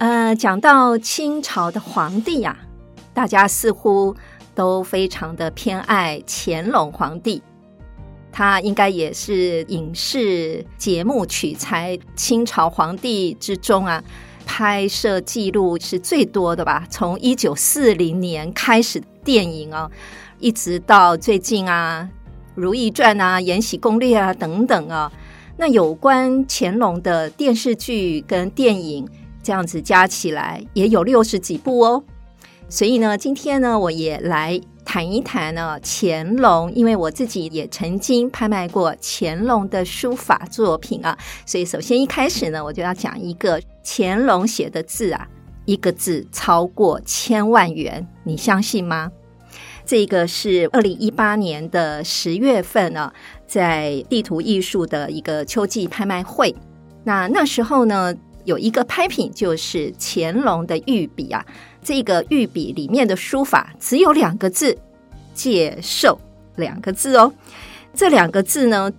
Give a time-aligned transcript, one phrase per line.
[0.00, 2.64] 呃，讲到清朝的皇帝呀、啊，
[3.12, 4.16] 大家似乎
[4.54, 7.42] 都非常的偏爱乾隆皇帝，
[8.32, 14.02] 他应该也是影视节目取材清朝皇帝之中啊，
[14.46, 16.86] 拍摄记录是最多的吧？
[16.88, 19.90] 从一九四零年开始电影啊，
[20.38, 22.08] 一直到最近啊，
[22.54, 25.12] 《如懿传》啊，《延禧攻略》啊等等啊，
[25.58, 29.06] 那有关乾隆的电视剧跟电影。
[29.42, 32.04] 这样子加起来也有六十几部哦，
[32.68, 45.26] 所以呢，今天呢，我也来谈一谈呢乾隆，因为我自己也曾经拍卖过乾隆的书法作品啊，所以首先一开始呢，我就要讲一个乾隆写的字啊，
[45.64, 49.10] 一个字超过千万元，你相信吗？
[49.86, 53.12] 这个是二零一八年的十月份呢，
[53.46, 56.54] 在地图艺术的一个秋季拍卖会，
[57.04, 58.14] 那那时候呢。
[58.50, 61.46] 有一个拍品，就是乾隆的御笔啊，
[61.80, 64.76] 这个御笔里面的书法只有两个字
[65.32, 66.20] “借寿”
[66.56, 67.32] 两个字哦。
[67.94, 68.90] 这两个字呢，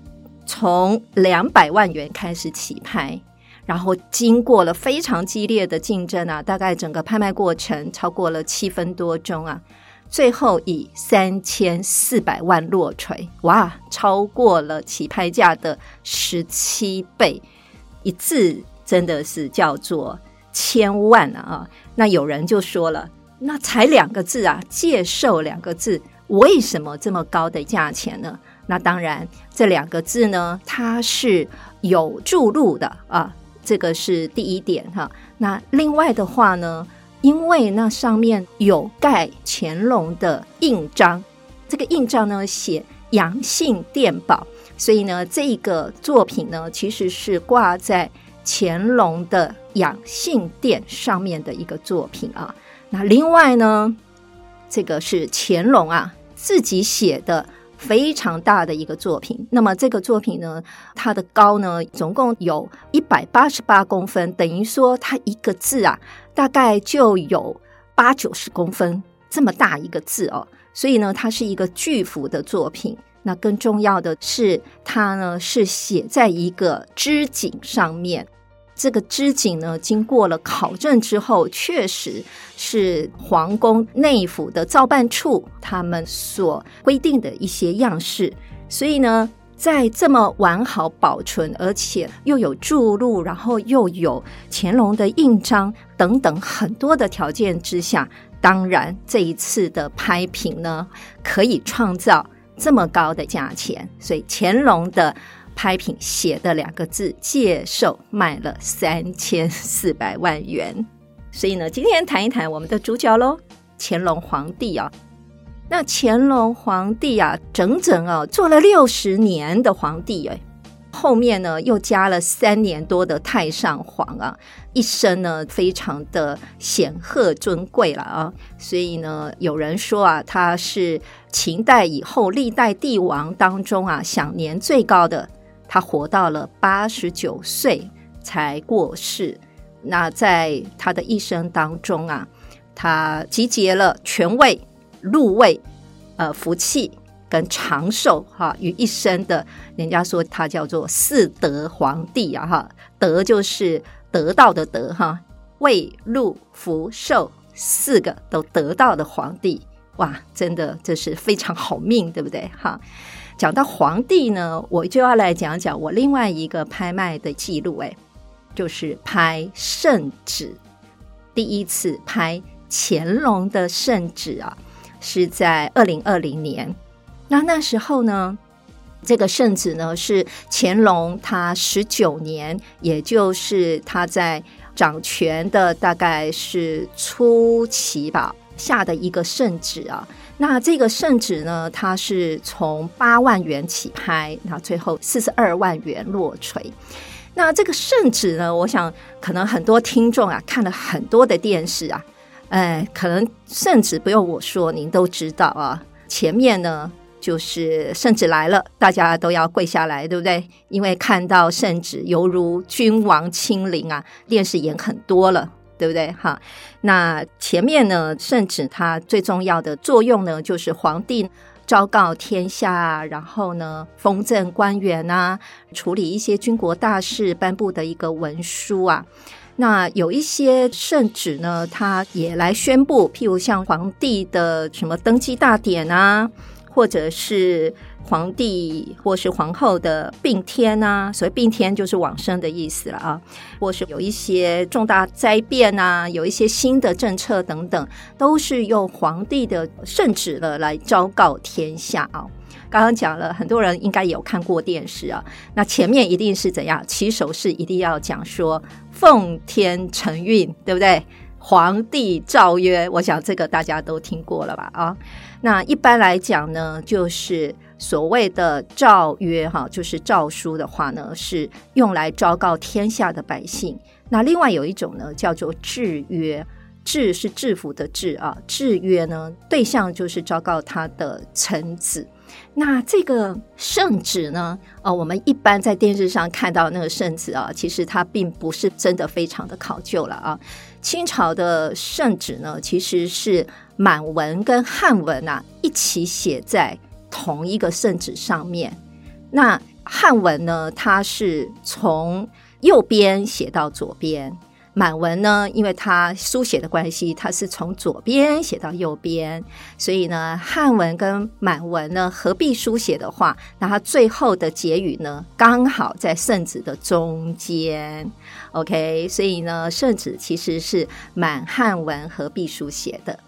[0.45, 3.19] 从两百万元开始起拍，
[3.65, 9.61] 然后经过了非常激烈的竞争啊，大概整个拍卖过程超过了七分多钟啊，
[10.09, 17.41] 最后以三千四百万落锤，哇，超过了起拍价的十七倍，
[18.03, 18.63] 一字。
[18.91, 20.19] 真的是叫做
[20.51, 21.65] 千万了啊！
[21.95, 28.37] 那有人就说了，那才两个字啊，“借寿”两个字，为什么这么高的价钱呢？
[28.65, 31.47] 那当然，这两个字呢，它是
[31.79, 35.09] 有注入的啊，这个是第一点哈。
[35.37, 36.85] 那另外的话呢，
[37.21, 41.23] 因为那上面有盖乾隆的印章，
[41.69, 48.11] 这个印章呢写“养性殿宝”，所以呢，这个作品呢其实是挂在。
[48.45, 52.53] 乾隆的养性殿上面的一个作品啊，
[52.89, 53.95] 那另外呢，
[54.69, 57.45] 这个是乾隆啊自己写的
[57.77, 59.47] 非常大的一个作品。
[59.51, 60.61] 那么这个作品呢，
[60.95, 65.99] 它的高呢总共有一百八十八公分，等于说它一个字啊，
[66.33, 67.59] 大概就有
[67.95, 70.47] 八九十公分这么大一个字哦。
[70.73, 72.97] 所以呢，它是一个巨幅的作品。
[73.23, 78.27] 那更重要的是，它呢是写在一个织锦上面。
[78.73, 82.23] 这个织锦呢，经过了考证之后，确实
[82.57, 88.33] 是皇宫内府的造办处他们所规定的一些样式。
[88.67, 98.09] 所以呢，在这么完好保存，而且又有注入，然后又有乾隆的印章等等很多的条件之下，
[98.39, 100.87] 当然这一次的拍品呢，
[101.23, 102.25] 可以创造。
[102.61, 105.15] 这么高的价钱，所以乾隆的
[105.55, 110.85] 拍品写的两个字“借寿”卖了三千四百万元。
[111.31, 113.39] 所以呢，今天谈一谈我们的主角喽，
[113.79, 114.91] 乾隆皇帝啊。
[115.67, 120.39] 那乾隆皇帝啊，整整啊做了六十年的皇帝哎。
[121.01, 124.37] 后面呢，又加了三年多的太上皇啊，
[124.71, 131.01] 一生呢非常的显赫尊贵了啊，所以呢，有人说啊，他是
[131.31, 135.27] 秦代以后历代帝王当中啊享年最高的，
[135.67, 137.89] 他活到了八十九岁
[138.21, 139.35] 才过世。
[139.81, 142.27] 那在他的一生当中啊，
[142.75, 144.61] 他集结了权位、
[145.01, 145.59] 禄位、
[146.17, 146.91] 呃福气。
[147.31, 149.47] 跟长寿哈于一身的，
[149.77, 152.69] 人家说他叫做四德皇帝啊哈，
[152.99, 153.81] 德就是
[154.11, 155.17] 得到的德哈，
[155.59, 159.61] 位禄福寿四个都得到的皇帝
[159.95, 162.77] 哇，真的这是非常好命，对不对哈？
[163.37, 167.95] 讲到皇帝呢，我就要来讲讲我另外一个拍卖的记录，哎，
[168.53, 170.53] 就是拍圣旨，
[171.33, 174.57] 第一次拍乾隆的圣旨啊，
[174.99, 176.75] 是在二零二零年。
[177.31, 178.37] 那那时候呢，
[179.05, 184.43] 这个圣旨呢是乾隆他十九年，也就是他在
[184.75, 190.05] 掌权的大概是初期吧下的一个圣旨啊。
[190.37, 196.61] 那这个圣旨呢，它是从八万元起拍，那最后四十二万元落锤。
[197.33, 202.03] 那这个圣旨呢，我想可能很多听众啊看了很多的电视啊。
[202.49, 205.81] 哎，可能圣旨不用我说，您都知道啊。
[206.09, 206.91] 前面呢，
[207.21, 210.43] 就是圣旨来了，大家都要跪下来，对不对？
[210.67, 216.11] 因为看到圣旨犹如君王亲临啊，电视演很多了，对不对？
[216.19, 216.37] 哈，
[216.81, 221.29] 那前面呢，圣旨它最重要的作用呢，就是皇帝
[221.65, 225.39] 昭告天下，然后呢，封赠官员啊，
[225.73, 229.05] 处理一些军国大事，颁布的一个文书啊。
[229.57, 236.27] 那有一些圣旨呢，它也来宣布，譬如像皇帝的什么登基大典啊，
[236.73, 237.73] 或者是
[238.03, 243.21] 皇帝或是皇后的病天啊，所谓病天就是往生的意思了啊，
[243.59, 247.87] 或是有一些重大灾变啊，有一些新的政策等等，
[248.17, 252.25] 都是用皇帝的圣旨了来昭告天下啊。
[252.69, 255.23] 刚刚讲了，很多人应该有看过电视啊。
[255.55, 256.81] 那前面一定是怎样？
[256.87, 261.05] 起手式一定要讲说“奉天承运”，对不对？
[261.37, 264.69] 皇帝诏曰，我想这个大家都听过了吧？
[264.73, 264.95] 啊，
[265.41, 273.77] 那一般来讲呢，就是所谓的诏曰，哈，就是诏书的话呢，是用来昭告天下的百姓。
[274.09, 276.45] 那另外有一种呢，叫做制约，
[276.83, 282.07] 制是制服的制啊，制约呢，对象就是昭告他的臣子。
[282.53, 284.57] 那这个圣旨呢？
[284.83, 290.39] 呃，我们一般在电视上看到那个圣旨啊，其实它并不是真的非常的考究了啊。
[290.81, 293.45] 清朝的圣旨呢，其实是
[293.75, 296.77] 满文跟汉文啊一起写在
[297.09, 298.75] 同一个圣旨上面。
[299.31, 302.27] 那汉文呢，它是从
[302.61, 304.35] 右边写到左边。
[304.81, 309.43] 满文呢，因为它书写的关系，它是从左边写到右边，
[309.77, 318.11] 所以呢，汉文跟满文呢合并书写的话，那它最后的结语呢，刚好在圣旨的中间。
[318.53, 323.19] OK，所以呢，圣旨其实是满汉文合并书写的。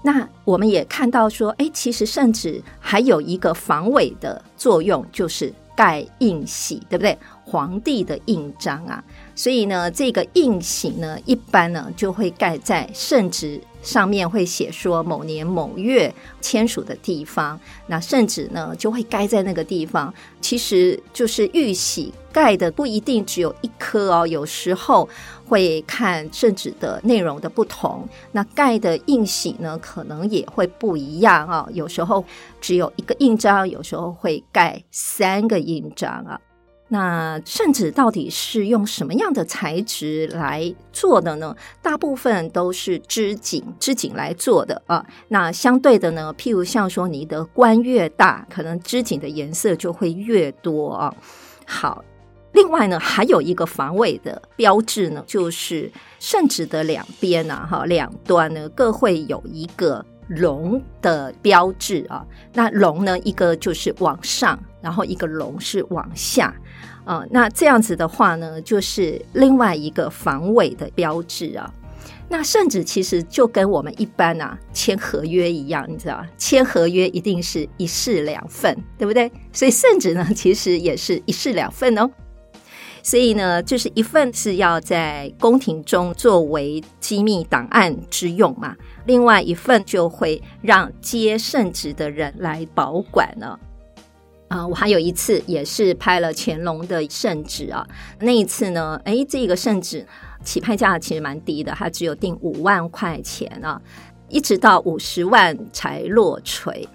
[0.00, 7.16] 那我们也看到说，哎，其实圣旨还有一个防伪的作用，就是盖印玺，对不对？
[7.44, 9.04] 皇帝的印章啊。
[9.36, 17.60] 所以呢，这个印玺呢，一般呢就会盖在圣旨上面，会写说某年某月签署的地方。
[17.86, 20.12] 那圣旨呢就会盖在那个地方。
[20.40, 25.08] 其实就是玉玺盖的不一定只有一颗哦，有时候
[25.46, 31.66] 会看圣旨的内容的不同，那盖的印玺呢可能也会不一样啊。
[31.72, 32.22] 有时候
[32.60, 36.38] 只有一个印章，有时候会盖三个印章啊。
[36.88, 41.56] 那圣旨到底是用什么样的材质来做的呢？
[41.80, 45.06] 大部分都是织锦，织锦来做的啊。
[45.28, 51.14] 那相对的呢，譬如像说你的官越大，可能织锦的颜色就会越多啊。
[51.66, 52.04] 好，
[52.56, 62.24] 另外呢，还有一个防伪的标志呢，就是圣旨的两边啊，哈，两端呢各会有一个龙的标志啊。
[62.54, 66.52] 那龙呢，一个就是往上，然后一个龙是往下。
[67.04, 71.70] 啊、那这样子的话呢，就是另外一个防伪的标志啊。
[72.26, 79.30] 那圣旨其实就跟我们一般啊签合约一样，你知道，签合约一定是一式两份，对不对？
[79.52, 82.10] 所以圣旨呢，其实也是一式两份哦。
[83.06, 88.74] 所以呢，就是一份是要在宫廷中作为机密档案之用嘛，
[89.06, 93.56] 另外一份就会让接圣旨的人来保管呢。
[94.48, 97.86] 啊、我还有一次也是拍了乾隆的圣旨啊。
[98.18, 100.04] 那一次呢，哎，这个圣旨
[100.42, 103.80] 起拍价其实蛮低的，它只有定五万块钱啊，
[104.28, 106.88] 一直到五十万才落槌。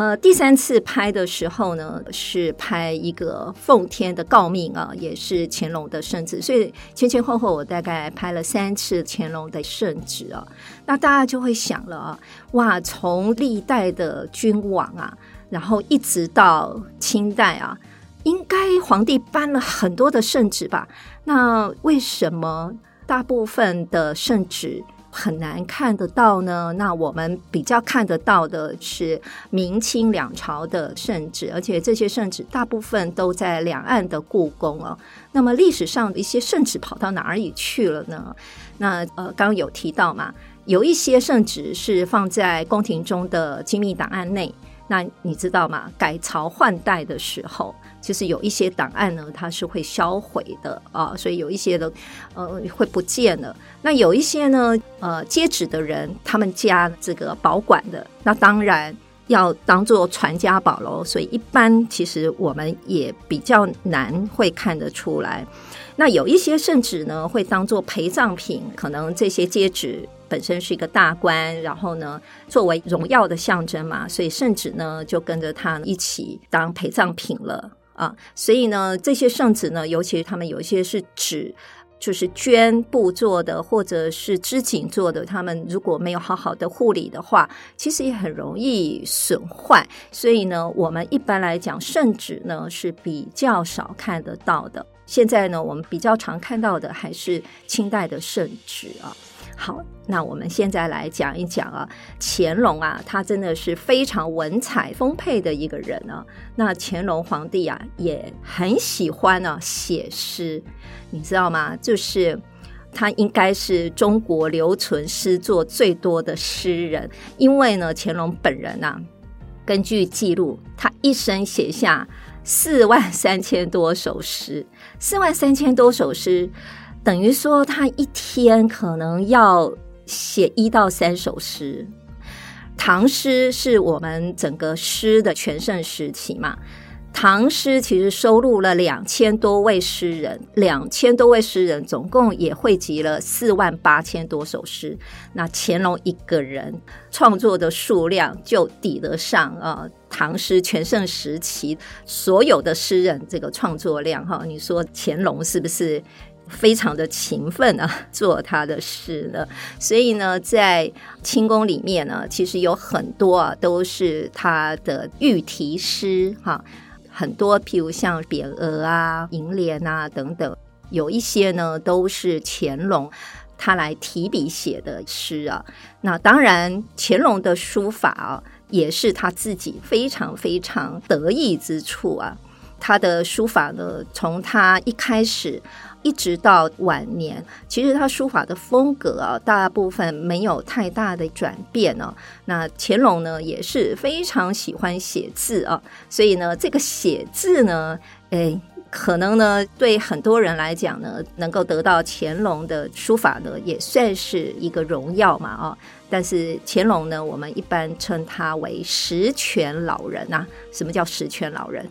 [0.00, 10.42] 呃，第三次拍的时候呢，是拍一个奉天的诰命啊，也是乾隆的圣旨，所以前前后后我大概拍了三次乾隆的圣旨啊。
[10.86, 12.18] 那大家就会想了啊，
[12.52, 15.14] 哇，从历代的君王啊。
[15.50, 17.76] 然后一直到清代啊，
[18.22, 20.88] 应该皇帝颁了很多的圣旨吧？
[21.24, 22.72] 那为什么
[23.06, 26.72] 大部分的圣旨很难看得到呢？
[26.78, 34.96] 那我们比较看得到的是明清两朝的圣旨，而且这些圣旨大部分都在两岸的故宫哦。
[35.32, 38.34] 那么历史上的一些圣旨跑到哪里去了呢？
[38.78, 40.32] 那呃，刚刚有提到嘛，
[40.64, 44.54] 有一些圣旨是放在宫廷中的机密档案内。
[44.88, 45.88] 那你知道吗？
[45.96, 47.72] 改朝换代的时候，
[48.10, 51.90] 其实有一些档案呢，它是会销毁的啊，所以有一些的
[52.34, 53.54] 呃会不见了。
[53.82, 58.92] 那有一些呢，呃，接旨的人他们家这个保管的，那当然
[59.28, 61.04] 要当做传家宝喽。
[61.04, 65.46] 所以一般其实我们也比较难会看得出来。
[65.94, 78.16] 那有一些圣旨呢，会当做陪葬品，可能这些接旨本身是一个大官，然后呢，作为荣耀的象征嘛，所以圣旨呢就跟着他一起当陪葬品了啊。
[78.34, 81.54] 所以呢，这些圣旨呢，尤其是他们有一些是纸。
[82.00, 89.86] 就是绢布做的，或者是织锦做的，他们如果没有好好的护理的话，其实也很容易损坏。
[90.10, 94.86] 所以呢，我们一般来讲，圣旨呢是比较少看得到的。
[95.04, 99.14] 现在呢，我们比较常看到的还是清代的圣旨啊。
[99.62, 101.86] 好，那我们现在来讲一讲啊，
[102.18, 106.24] 乾隆啊，他真的是非常文采丰沛的一个人啊。
[106.56, 110.62] 那乾隆皇帝啊，也很喜欢呢、啊、写诗，
[111.10, 111.76] 你知道吗？
[111.76, 112.40] 就是
[112.90, 118.98] 他应该是中国留存诗作最多的诗人，因为呢，乾隆本人啊，
[119.66, 122.08] 根据记录，他一生写下
[122.42, 124.64] 四万三千多首诗，
[124.98, 126.48] 四万三千多首诗。
[127.02, 129.72] 等于说，他一天可能要
[130.06, 131.86] 写一到三首诗。
[132.76, 136.56] 唐诗是我们整个诗的全盛时期嘛。
[137.12, 144.96] 唐诗其实收录了两千多位诗人，两千多位诗人总共也汇集了四万八千多首诗。
[145.32, 146.72] 那乾隆一个人
[147.10, 151.76] 创作的数量就抵得上啊，唐诗全盛时期
[152.06, 154.44] 所有的诗人这个创作量哈。
[154.46, 156.00] 你说乾隆是不是？
[156.50, 159.46] 非常的勤奋啊， 做他的诗呢，
[159.78, 160.92] 所以呢，在
[161.22, 166.62] 清宫里面呢，其实有很多啊，都是他的御题诗哈，
[167.08, 170.54] 很多譬如像匾额啊、楹联啊等等，
[170.90, 173.10] 有一些呢都是乾隆
[173.56, 175.64] 他来提笔写的诗啊。
[176.00, 182.36] 那当然，乾隆的书法啊，也是他自己非常非常得意之处啊。
[182.82, 185.62] 他的书法呢，从他一开始。
[186.02, 192.14] 一直到晚年，其实他书法的风格啊，大部分没有太大的转变呢、
[192.46, 197.98] 那乾隆呢，也是非常喜欢写字啊，所以呢，这个写字呢，
[198.30, 198.58] 哎，
[198.90, 205.78] 可能呢，对很多人来讲呢，能够得到乾隆的书法呢，也算是一个荣耀嘛啊。
[206.08, 210.44] 但是乾隆呢，我们一般称他为十全老人啊。
[210.72, 211.88] 什么叫十全老人？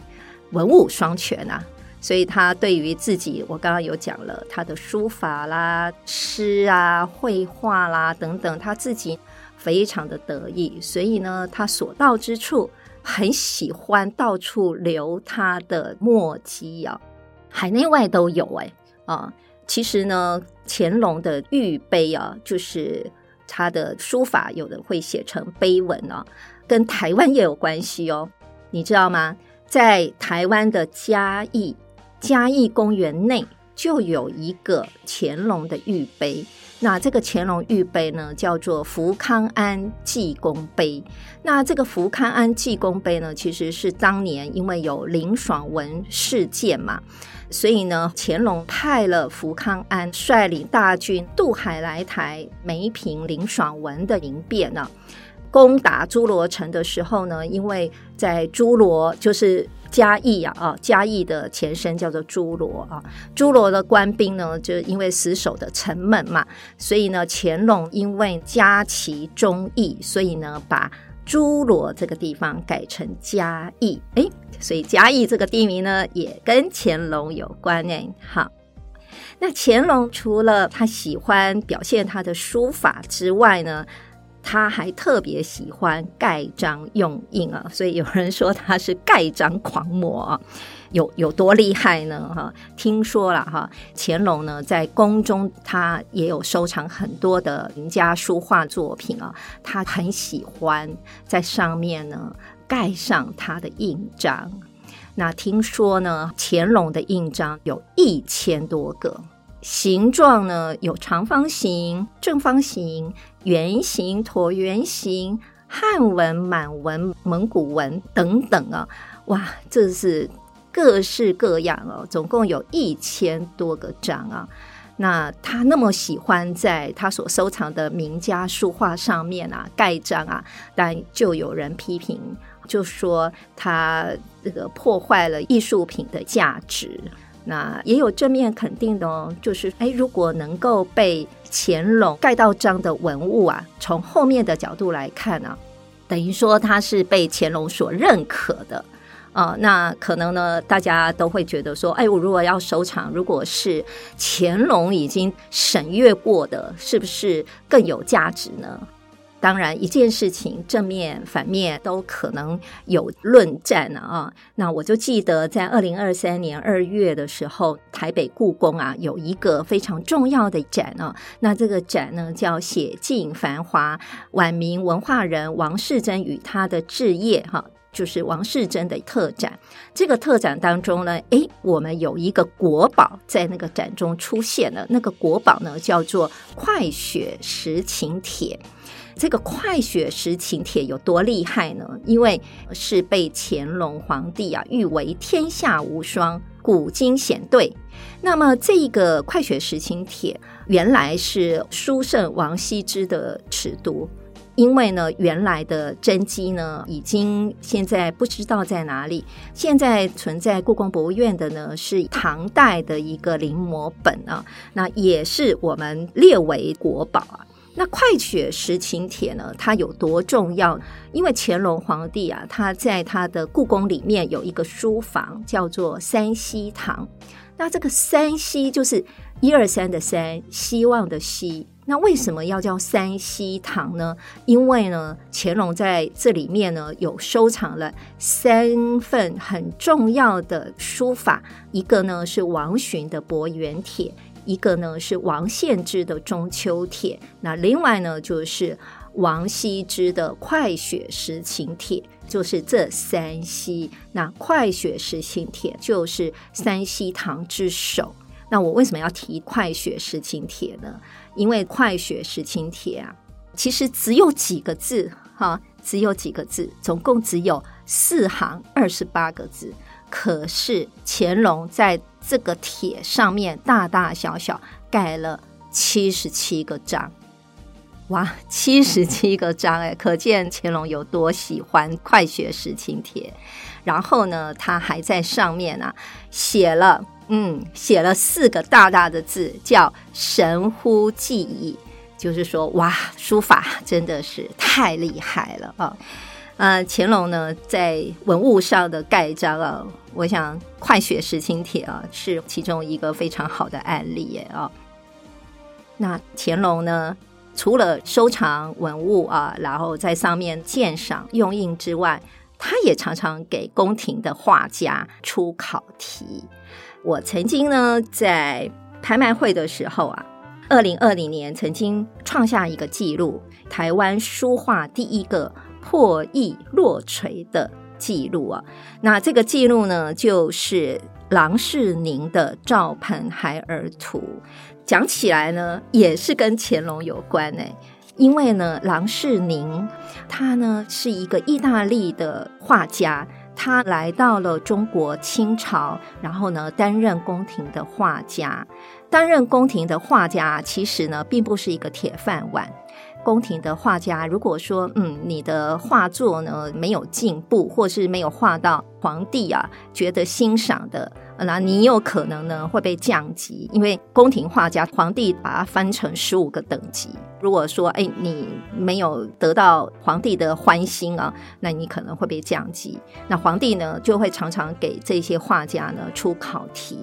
[0.51, 1.63] 文武双全啊。
[2.01, 9.19] 所以他对于自己，我刚刚有讲了他的书法啦、诗啊、绘画啦等等，他自己
[9.57, 10.79] 非常的得意。
[10.79, 12.69] 所以呢，他所到之处，
[13.03, 16.99] 很喜欢到处留他的墨迹啊，
[17.49, 18.71] 海内外都有哎
[19.05, 19.33] 啊。
[19.67, 23.05] 其实呢，乾隆的御碑啊，就是
[23.45, 26.25] 他的书法，有的会写成碑文啊，
[26.65, 28.29] 跟台湾也有关系哦。
[28.71, 29.35] 你知道吗？
[29.67, 31.75] 在台湾的嘉义。
[32.19, 33.45] 嘉义公园内
[33.75, 36.45] 就有一个乾隆的御碑，
[36.79, 41.01] 那这个乾隆御碑呢，叫做福康安济公碑。
[41.43, 47.01] 那这个福康安济公碑呢，其实是当年因为有林爽文事件嘛，
[47.49, 54.91] 所以呢，乾隆派了福康安率领大军渡海来台，梅平林爽文的兵变呢，
[55.51, 59.67] 攻打侏罗城的时候呢，因为在侏罗就是。
[59.91, 63.01] 嘉义啊，啊，嘉义的前身叫做侏罗啊。
[63.35, 66.45] 侏罗的官兵呢，就因为死守的城门嘛，
[66.77, 70.91] 所以呢，乾隆因为嘉其忠义，所以呢，把
[71.25, 73.99] 侏罗这个地方改成嘉义。
[74.13, 74.29] 哎，
[74.59, 78.07] 所以嘉义这个地名呢，也跟乾隆有关诶。
[78.31, 78.47] 好，
[79.39, 83.83] 那乾隆除了他喜欢表现他的书法之外呢，
[84.41, 90.41] 他还特别喜欢盖章用印啊， 所以有人说他是盖章狂魔啊，
[90.91, 92.31] 有有多厉害呢？
[92.34, 100.89] 哈，听说了哈，乾隆呢在宫中他也有收藏很多的名家书画作品啊，他很喜欢
[101.25, 102.36] 在上面呢
[102.67, 104.51] 盖上他的印章。
[105.15, 109.19] 那听说呢，乾隆的印章有一千多个。
[109.61, 113.13] 形状呢，有长方形、正方形、
[113.43, 118.87] 圆形、椭圆形、汉文、满文、蒙古文等等啊！
[119.25, 120.29] 哇，这是
[120.71, 124.47] 各式各样哦，总共有一千多个章啊。
[124.95, 132.19] 那他那么喜欢在他所收藏的名家书画上面啊盖章啊，但就有人批评，
[132.67, 134.09] 就说他
[134.43, 136.99] 这个破坏了艺术品的价值。
[137.49, 145.57] 那也有正面肯定的哦，就是哎，如果能够被乾隆盖到章的文物啊，从后面的角度来看呢，啊，
[146.07, 148.85] 等于说它是被乾隆所认可的
[149.33, 153.83] 啊、呃，那可能呢，大家都会觉得说，哎，我如果要收藏，如果是
[154.19, 158.79] 乾隆已经审阅过的，是不是更有价值呢？
[159.39, 164.31] 当然，一件事情正面、反面都可能有论战啊。
[164.55, 171.15] 那我就记得在二零二三年二月的时候，台北故宫啊有一个非常重要的展啊。
[171.39, 173.98] 那这个展呢叫《写尽繁华》，
[174.31, 177.63] 晚明文化人王士祯与他的志业哈。
[177.91, 179.58] 就是王士祯的特展，
[179.96, 184.86] 这个特展当中呢，诶，我们有一个国宝在那个展中出现了。
[184.89, 188.58] 那个国宝呢，叫做《快雪时晴帖》。
[189.19, 191.85] 这个《快雪时晴帖》有多厉害呢？
[192.05, 197.75] 因为是被乾隆皇帝啊誉为天下无双、古今鲜对。
[198.21, 200.33] 那么这个《快雪时晴帖》
[200.67, 204.07] 原来是书圣王羲之的尺牍。
[204.55, 209.23] 因为呢，原来的真迹呢，已经现在不知道在哪里。
[209.53, 217.45] 现在存在故宫博物院的呢，是唐代的一个临摹本啊，那也是我们列为国宝啊。
[217.79, 220.77] 那《快雪时晴帖》呢，它有多重要？
[221.13, 227.07] 因为乾隆皇帝啊，他在他的故宫里面有一个书房，叫做三希堂。
[227.55, 229.05] 那这个三希就是
[229.39, 231.65] 一二三的三，希望的希。
[231.86, 234.15] 那为什么要叫三希堂呢？
[234.45, 244.05] 因为呢，乾隆在这里面呢有收藏了三份很重要的书法，一个呢是王洵的《伯远帖》，
[244.46, 248.77] 一个呢是王献之的《中秋帖》，那另外呢就是
[249.13, 253.89] 王羲之的《快雪时晴帖》，就是这三希。
[254.12, 258.15] 那《快雪时晴帖》就是三希堂之首。
[258.51, 261.00] 那我为什么要提《快雪时晴帖》呢？
[261.36, 263.15] 因为《快雪时晴帖》啊，
[263.53, 269.72] 其实只有几个字，哈，只有几个字，总共只有四行二十八个字。
[270.09, 275.39] 可是乾隆在这个帖上面大大小小盖了
[275.71, 277.11] 七十七个章，
[278.09, 283.34] 哇，七十七个章哎，可见乾隆有多喜欢《快雪时晴帖》。
[283.84, 285.93] 然后呢，他还在上面啊
[286.29, 287.03] 写了。
[287.31, 291.77] 嗯，写了四个大大的字，叫“神乎技矣”，
[292.17, 295.95] 就是说，哇，书法真的是太厉害了啊！
[296.60, 299.82] 呃，乾隆呢，在文物上的盖章啊，
[300.13, 304.69] 我想《快雪时晴帖》啊，是其中一个非常好的案例耶啊。
[305.95, 307.15] 那乾隆呢，
[307.56, 312.22] 除了收藏文物啊，然后在上面鉴赏用印之外，
[312.58, 316.43] 他也常常给宫廷的画家出考题。
[317.06, 318.69] 我曾经呢，在
[319.02, 320.26] 拍卖会的时候啊，
[320.67, 328.63] 二零二零年曾经创下一个纪录，台湾书画第一个破亿落锤的记录啊。
[329.01, 334.19] 那这个记录呢，就是郎世宁的《赵鹏孩儿图》。
[334.86, 337.75] 讲起来呢，也是跟乾隆有关哎，
[338.17, 339.88] 因为呢，郎世宁
[340.27, 343.27] 他呢是一个意大利的画家。
[343.62, 348.65] 他来到了中国清朝，然后呢，担任宫廷的画家。
[349.10, 352.71] 担任宫廷的画家，其实呢，并不是一个铁饭碗。
[353.23, 361.12] 宫廷的画家，如果说，嗯，你的画作呢没有进步，或是没有画到皇帝啊觉得欣赏的。
[361.41, 367.10] 那你有可能呢会被降级，因为宫廷画家皇帝把它分成十五个等级。
[367.39, 372.99] 如果说哎你没有得到皇帝的欢心啊，那你可能会被降级。
[373.29, 376.99] 那皇帝呢就会常常给这些画家呢出考题。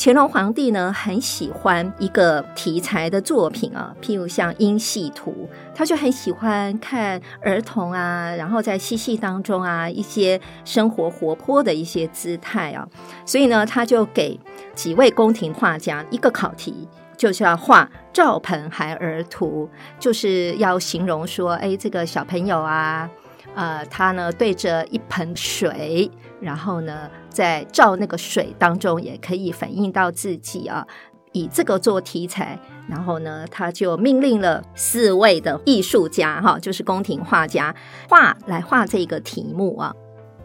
[0.00, 12.86] 乾隆皇帝呢很喜欢一个题材的作品啊，譬如像音戏图，他就很喜欢看儿童啊，然后在嬉戏当中啊一些生活活泼的一些姿态啊，
[13.26, 14.38] 所以呢他就给
[14.72, 23.10] 几位宫廷画家一个考题，就是要画赵鹏孩儿图，就是要形容说，哎，这个小朋友啊。
[23.54, 26.08] 呃，他呢对着一盆水，
[26.40, 30.86] 然后呢在照那个水当中，也可以反映到自己啊，
[31.32, 37.74] 以这个做题材，然后呢他就命令了四位的艺术家哈，就是宫廷画家
[38.08, 39.94] 画来画这个题目啊。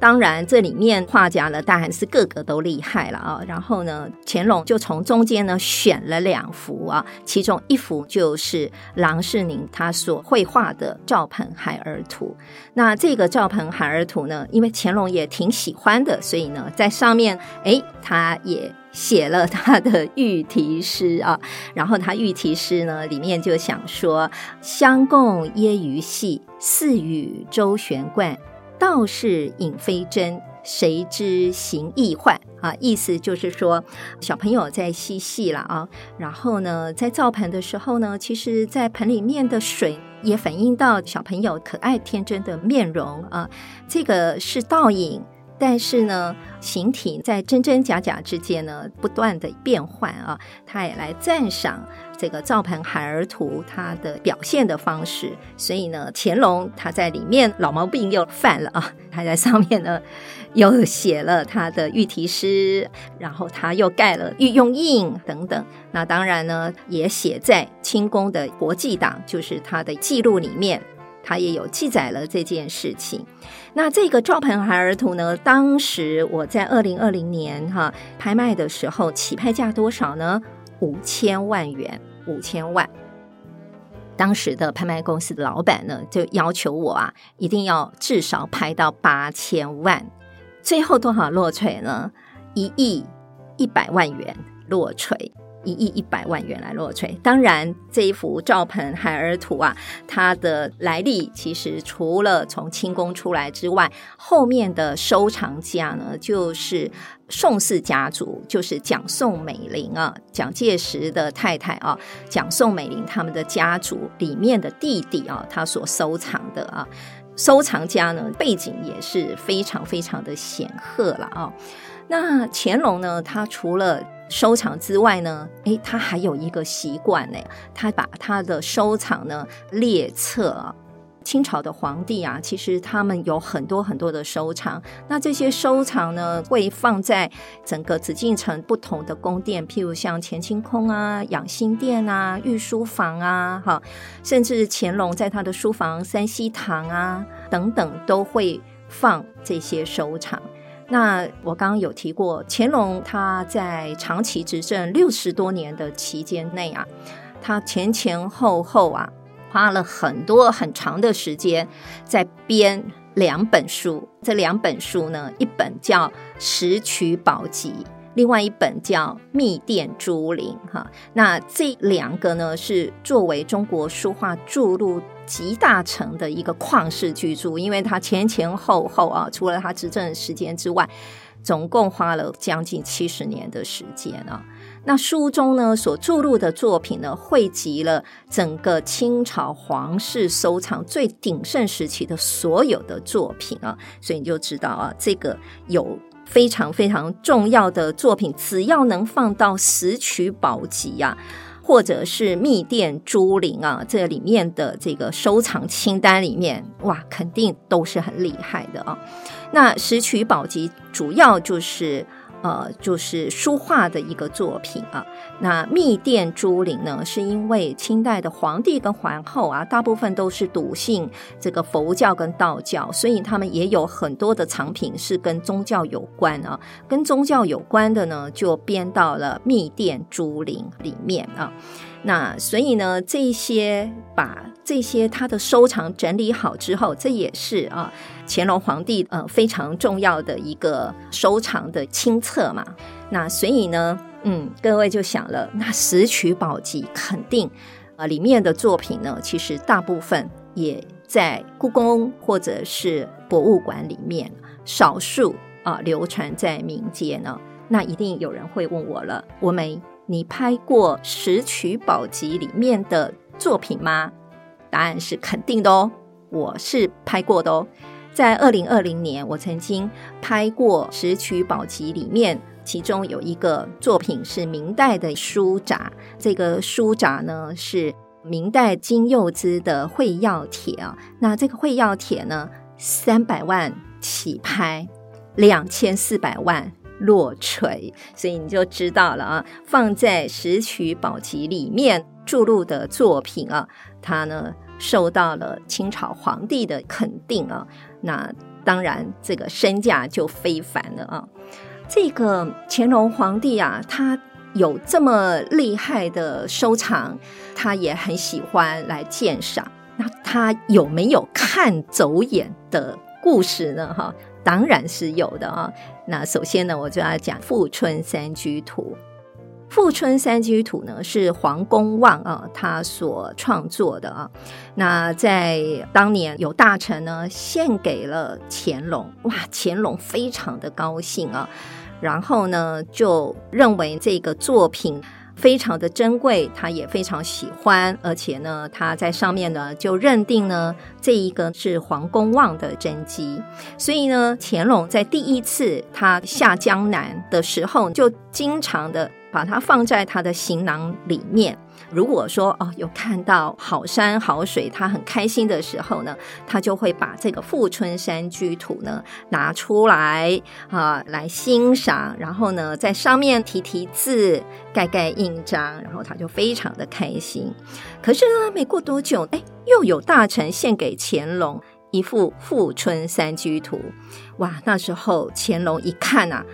[0.04, 3.42] 当然，这里面画家呢，当然是个个都厉害了啊。
[3.48, 12.36] 然后呢，乾隆就从中间呢选了两幅啊，其中一幅就是郎世宁他所绘画的《赵鹏孩儿图》。
[12.74, 21.40] 那这个《赵鹏孩儿图》呢，因为乾隆也挺喜欢的，所以呢，在上面哎，他也写了他的御题诗啊。
[21.74, 28.38] 然后他御题诗呢，里面就想说：“相共揶揄戏，似与周旋贯。”
[28.84, 32.76] 道是影非真，谁知行亦幻啊？
[32.82, 33.82] 意思就是说，
[34.20, 43.50] 小朋友在嬉戏了啊，然后呢，在造盆的时候呢，其实，在盆里面的水也反映到小朋友可爱天真的面容啊，
[43.88, 45.24] 这个是倒影。
[45.60, 51.88] 但是呢，形体在真真假假之间呢，不断的变换啊，他也来赞赏
[52.24, 55.30] 这个灶盆孩儿图它的表现的方式。
[55.58, 60.00] 所以呢，乾隆他在里面老毛病又犯了啊，他在上面呢
[60.54, 65.66] 又写了他的御题诗，然后他又盖了御用印等等。
[65.92, 70.82] 那当然呢，也写在清宫的国记档，就是他的记录里面。
[71.26, 73.26] 他也有记载了这件事情。
[73.74, 80.42] 那这个赵盆孩儿图呢，当时我在二零二零年哈拍卖的时候，起拍价多少呢？
[80.82, 82.90] 五千万元，五千万。
[84.16, 90.06] 当时的拍卖公司的老板呢，就要求我啊，一定要至少拍到八千万。
[90.62, 92.12] 最后多少落槌呢？
[92.54, 93.04] 一亿
[93.58, 95.34] 一百万元落槌。
[95.64, 97.18] 一亿一百万元来落槌。
[97.24, 99.76] 当然，这一幅灶盆孩儿图啊，
[100.08, 106.90] 它的来历其实除了从清宫出来之外，后面的收藏家呢，就是
[107.30, 111.98] 宋氏家族，就是蒋宋美龄啊，蒋介石的太太啊，
[112.30, 116.88] 蒋宋美龄他们的家族里面的弟弟啊，他所收藏的啊，
[117.36, 121.52] 收藏家呢，背景也是非常非常的显赫了啊。
[122.10, 127.38] 那乾隆呢，他除了收藏之外呢，诶，他还有一个习惯呢，
[127.72, 130.74] 他把他的收藏呢列册。
[131.24, 134.82] 清朝的皇帝啊，其实他们有很多很多的收藏。
[135.08, 137.30] 那这些收藏呢，会放在
[137.64, 143.80] 整个紫禁城不同的宫殿，譬如像乾清宫啊、养心殿啊、御书房啊，哈，
[144.24, 150.42] 甚至乾隆在他的书房三希堂啊等等，都会放这些收藏。
[150.90, 156.86] 那我刚刚有提过，乾隆他在长期执政六十多年的期间内啊，
[157.42, 159.10] 他前前后后啊，
[159.52, 161.68] 花了很多很长的时间
[162.04, 162.84] 在编
[163.16, 164.08] 两本书。
[164.22, 167.74] 这两本书呢，一本叫《石渠宝集》，
[168.16, 170.58] 另外一本叫《密殿珠林》。
[170.72, 175.02] 哈，那这两个呢，是作为中国书画着录。
[175.26, 180.88] 集大成的一个旷世巨著，因为他前前后后啊，除了他执政时间之外，
[181.42, 184.44] 总共花了将近七十年的时间啊。
[184.84, 201.18] 那书中呢，所着录的作品呢，汇集了整个清朝皇室收藏最鼎盛时期的所有的作品啊，所以你就知道啊，这个有非常非常重要的作品，只要能放到《石渠宝籍》呀。
[201.66, 209.00] 或者是密电珠林啊，这里面的这个收藏清单里面，哇，肯定都是很厉害的啊。
[209.54, 212.06] 那《石渠宝籍》主要就是。
[212.44, 215.04] 呃，就是书画的一个作品啊。
[215.40, 226.60] 那密殿珠林呢，是因为清代的皇帝跟皇后啊，大部分都是笃信这个佛教跟道教，所以他们也有很多的藏品是跟宗教有关啊。
[226.88, 231.52] 跟宗教有关的呢，就编到了密殿珠林里面啊。
[232.06, 237.94] 那所以呢，这些把这些他的收藏整理好之后，这也是啊
[238.28, 242.66] 乾隆皇帝呃非常重要的一个收藏的清册嘛。
[243.10, 247.50] 那所以呢，嗯，各位就想了，那《石渠宝集》肯定
[247.96, 254.32] 啊里面的作品呢，其实大部分也在故宫或者是博物馆里面，
[254.66, 257.40] 少数啊流传在民间呢。
[257.70, 259.82] 那一定有人会问我了，我没。
[260.06, 264.12] 你拍过《石渠宝集》里面的作品吗？
[264.70, 265.90] 答案是肯定的哦，
[266.30, 267.66] 我是拍过的哦。
[268.14, 269.90] 在二零二零年，我曾经
[270.22, 280.98] 拍过《石渠宝笈》里面，其中有一个作品是明代的书札，这个书札呢是明代金柚子的会要帖啊。
[281.20, 284.88] 那这个会要帖呢，三百万起拍，
[285.36, 286.72] 两千四百万。
[287.00, 289.46] 落槌，所以你就知道了啊。
[289.66, 293.68] 放在《石渠宝笈》里面着录的作品啊，
[294.02, 297.68] 它呢受到了清朝皇帝的肯定啊。
[298.04, 298.30] 那
[298.64, 301.28] 当然，这个身价就非凡了啊。
[301.88, 304.20] 这个乾隆皇帝啊，他
[304.54, 307.18] 有这么厉害的收藏，
[307.56, 309.66] 他也很喜欢来鉴赏。
[309.96, 313.94] 那他有没有看走眼的故事呢？
[313.94, 314.14] 哈？
[314.44, 315.72] 当然是有的啊。
[316.08, 318.96] 那首先呢，我就要讲《富春山居图》。
[319.74, 324.30] 《富春山居图呢是黄公望啊他所创作的啊。
[324.76, 331.50] 那在当年有大臣呢献给了乾隆，哇，乾隆非常的高兴啊，
[332.00, 335.02] 然后呢就认为这个作品。
[335.36, 343.42] 非常的珍贵，他也非常喜欢，而且呢，他在上面呢就认定呢这一个是黄公望的真迹，
[343.76, 351.58] 所以呢，乾隆在第一次他下江南的时候，就经常的把它放在他的行囊里面。
[351.90, 356.16] 如果说哦，有看到好山好水，他很开心的时候呢，
[356.46, 364.42] 他就会把这个《富春山居图》呢拿出来啊来欣赏，然后呢在上面题题字、
[364.72, 367.52] 盖盖印章，然后他就非常的开心。
[368.02, 371.60] 可是呢，没过多久，哎，又有大臣献给乾隆
[371.92, 373.78] 一幅《富春山居图》。
[374.38, 376.46] 哇，那时候乾隆一看啊，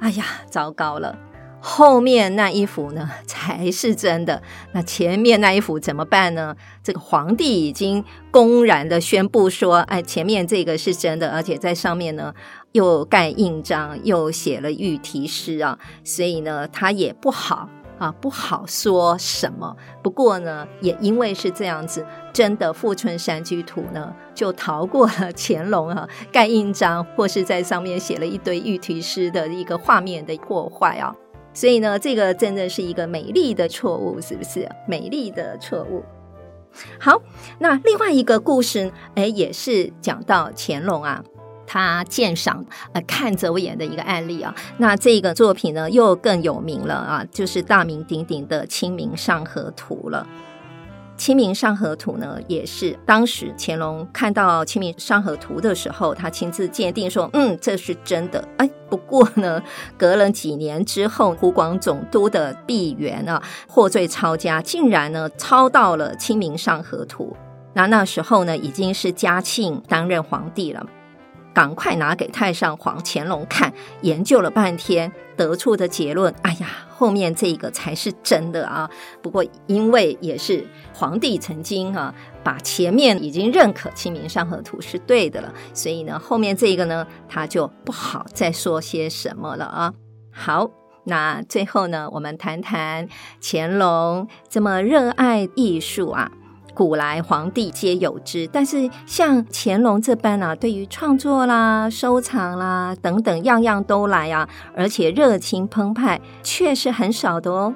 [0.00, 1.18] 哎呀，糟糕了！
[1.60, 4.42] 后面那一幅呢 才是真的，
[4.72, 6.54] 那前面那一幅怎么办呢？
[6.82, 12.32] 这个皇帝已经公然的宣布说，哎，前面这个是真的，而且在上面呢
[12.72, 17.68] 又盖印章，又写了御题诗啊，所以呢他也不好
[17.98, 19.76] 啊，不好说什么。
[20.02, 31.12] 不过呢，也因为是这样子，真的《富春山居图》呢就逃过了乾隆啊盖印章或是在上面写了一堆御题诗的一个画面的破坏啊。
[31.58, 34.68] 所以呢，这个真的是一个美丽的错误，是不是？
[34.86, 36.04] 美丽的错误。
[37.00, 37.20] 好，
[37.58, 41.24] 那另外一个故事，哎，也是讲到乾隆啊，
[41.66, 44.54] 他鉴赏呃看着我眼的一个案例啊。
[44.76, 50.24] 那这个作品呢，又更有名了啊，就是大名鼎鼎的《清明上河图》了。
[51.18, 59.60] 《清明上河图》呢，也是当时乾隆看到《清明上河图》的时候，他亲自鉴定说：“嗯，这是真的。”哎，不过呢，
[59.98, 67.36] 隔了几年之后，湖广总督的毕沅啊，获罪抄家，竟然呢抄到了《清明上河图》。
[67.74, 70.86] 那那时候呢，已经是嘉庆担任皇帝了。
[71.58, 78.88] 赶快拿给太上皇乾隆看，研究了半天，得出的结论，哎呀，后面这个才是真的啊！
[79.20, 89.92] 不过因为也是皇帝曾经啊，把前面已经认可《清明上河图》是对的了，所以呢，后面这个呢，他就不好再说些什么了啊。
[90.30, 90.70] 好，
[91.02, 93.08] 那最后呢，我们谈谈
[93.42, 96.30] 乾隆这么热爱艺术啊。
[96.78, 107.74] 古来皇帝皆有之，但是像乾隆这般啊，对于创作啦、收藏啦等等，样样都来啊，而且热情澎湃，却是很少的哦。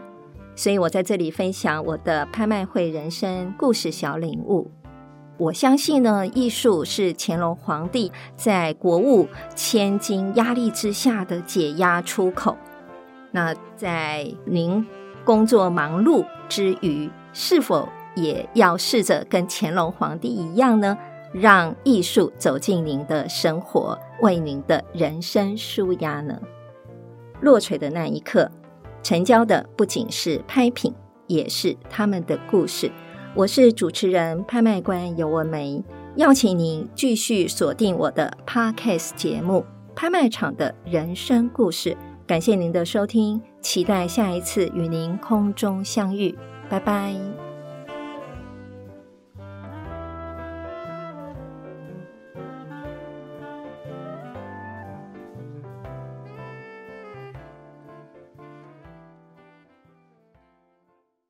[0.55, 4.71] 所以我在这里分享我的拍卖会人生故事小领悟。
[5.37, 12.57] 我相信呢，艺术是乾隆皇帝在国务千斤压力之下的解压出口。
[13.33, 14.87] 那在您
[15.25, 20.97] 工作忙碌之余，是否也要试着跟乾隆皇帝一样呢，
[21.33, 26.41] 让艺术走进您的生活，为您的人生舒压呢。
[27.41, 28.51] 落锤的那一刻，
[29.03, 30.95] 成交的不仅是拍品，
[31.27, 32.91] 也是他们的故事。
[33.35, 35.83] 我是主持人、拍卖官游文梅，
[36.17, 39.65] 邀请您继续锁定我的 Podcast 节目
[39.97, 41.91] 《拍卖场的人生故事》。
[42.27, 46.39] 感谢您的收听，期待下一次与您空中相遇。
[46.69, 47.52] 拜拜。